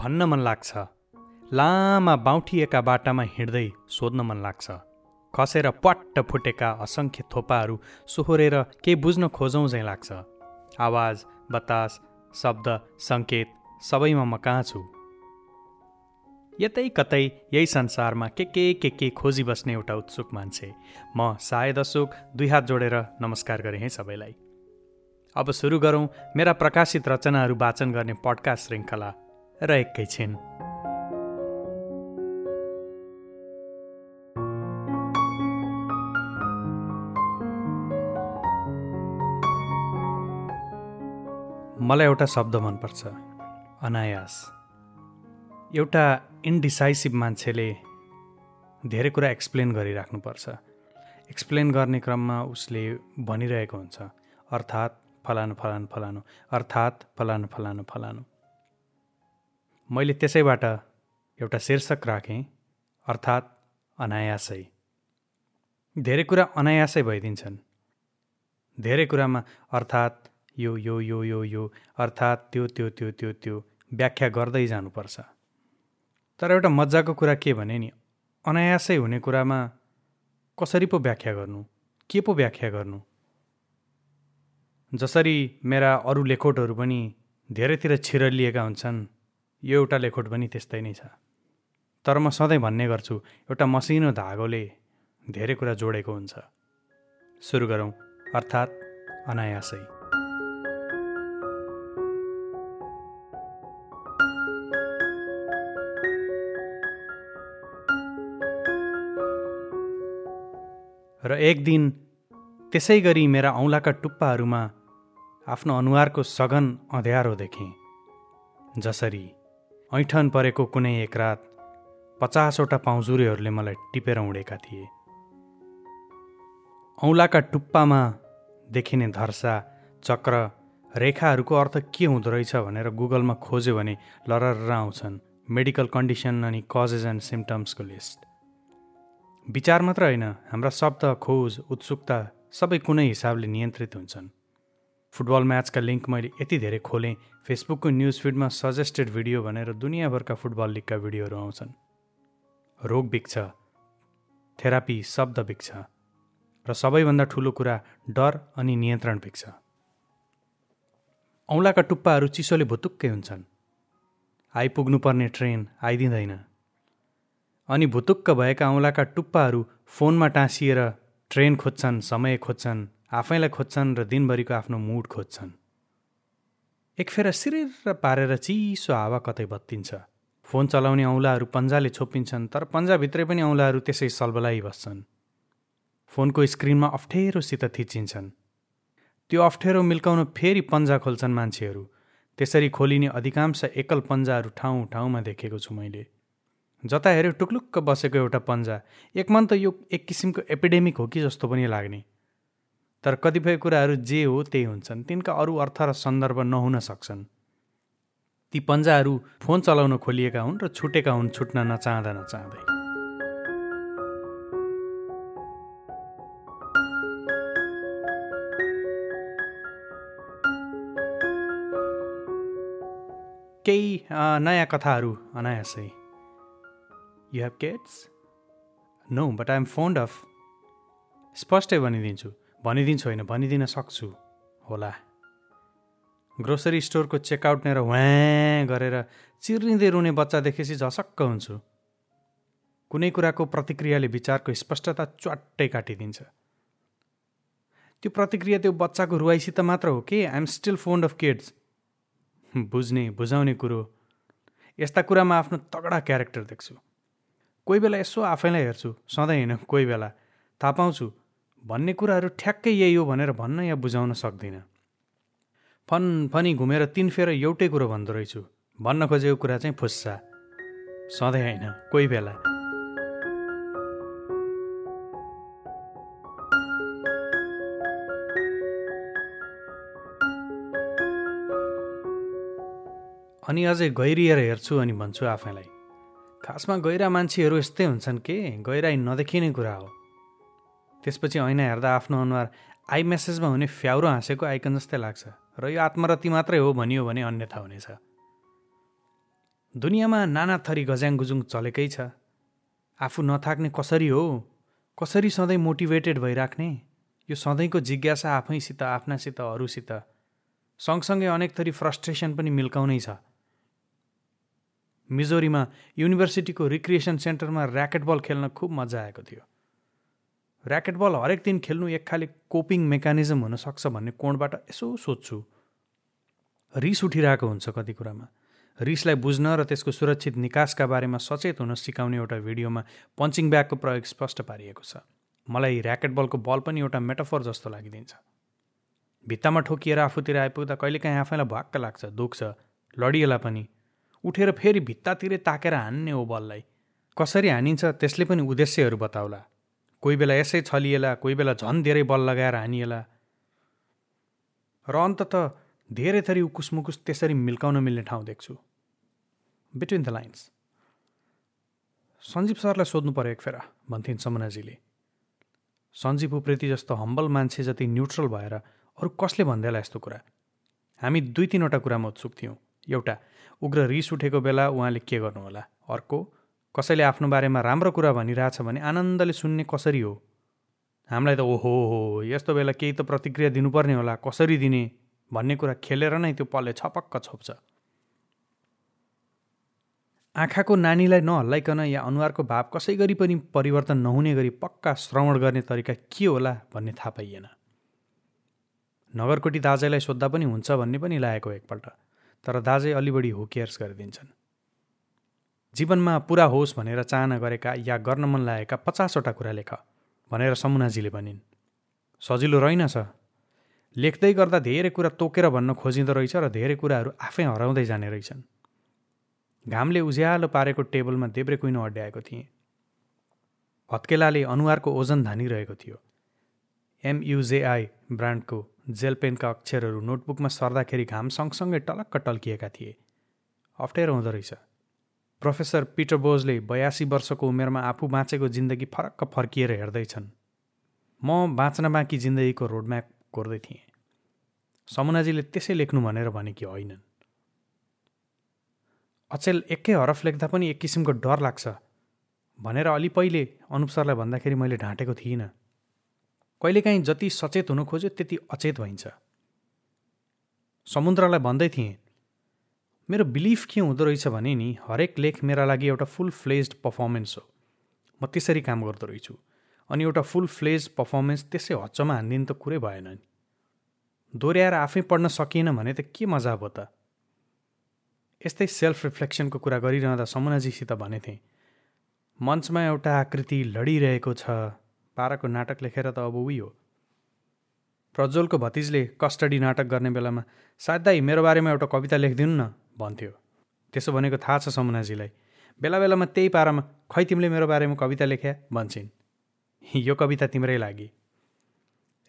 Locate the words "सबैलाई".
23.88-24.34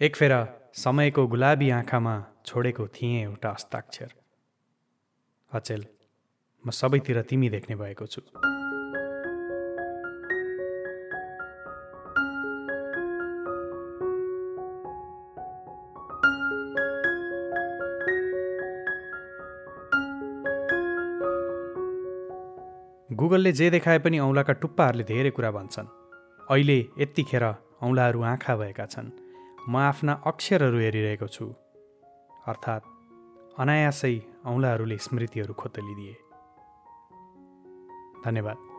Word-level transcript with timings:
एक 0.02 0.16
फेर 0.16 0.34
समयको 0.74 1.28
गुलाबी 1.28 1.70
आँखामा 1.70 2.16
छोडेको 2.46 2.88
थिएँ 2.88 3.22
एउटा 3.24 3.50
हस्ताक्षर। 3.52 4.10
अचेल 5.52 5.86
म 6.64 6.72
सबैतिर 6.72 7.22
तिमी 7.22 7.50
देख्ने 7.50 7.76
भएको 7.76 8.06
छु। 8.06 8.22
गुगलले 23.32 23.52
जे 23.52 23.70
देखाए 23.70 24.00
पनि 24.00 24.20
औँलाका 24.20 24.54
टुप्पाहरूले 24.54 25.04
धेरै 25.04 25.30
कुरा 25.32 25.52
भन्छन्। 25.52 25.88
अहिले 26.52 26.76
यत्तिखेर 27.00 27.44
औँलाहरू 27.82 28.22
आँखा 28.22 28.56
भएका 28.56 28.86
छन्। 28.86 29.08
म 29.72 29.76
आफ्ना 29.88 30.14
अक्षरहरू 30.28 30.78
हेरिरहेको 30.78 31.28
छु। 31.28 31.46
अर्थात् 32.48 32.84
अनायासै 33.60 34.16
औँलाहरूले 34.46 34.98
स्मृतिहरू 34.98 35.54
खोतलिदिए। 35.54 36.16
धन्यवाद। 38.26 38.71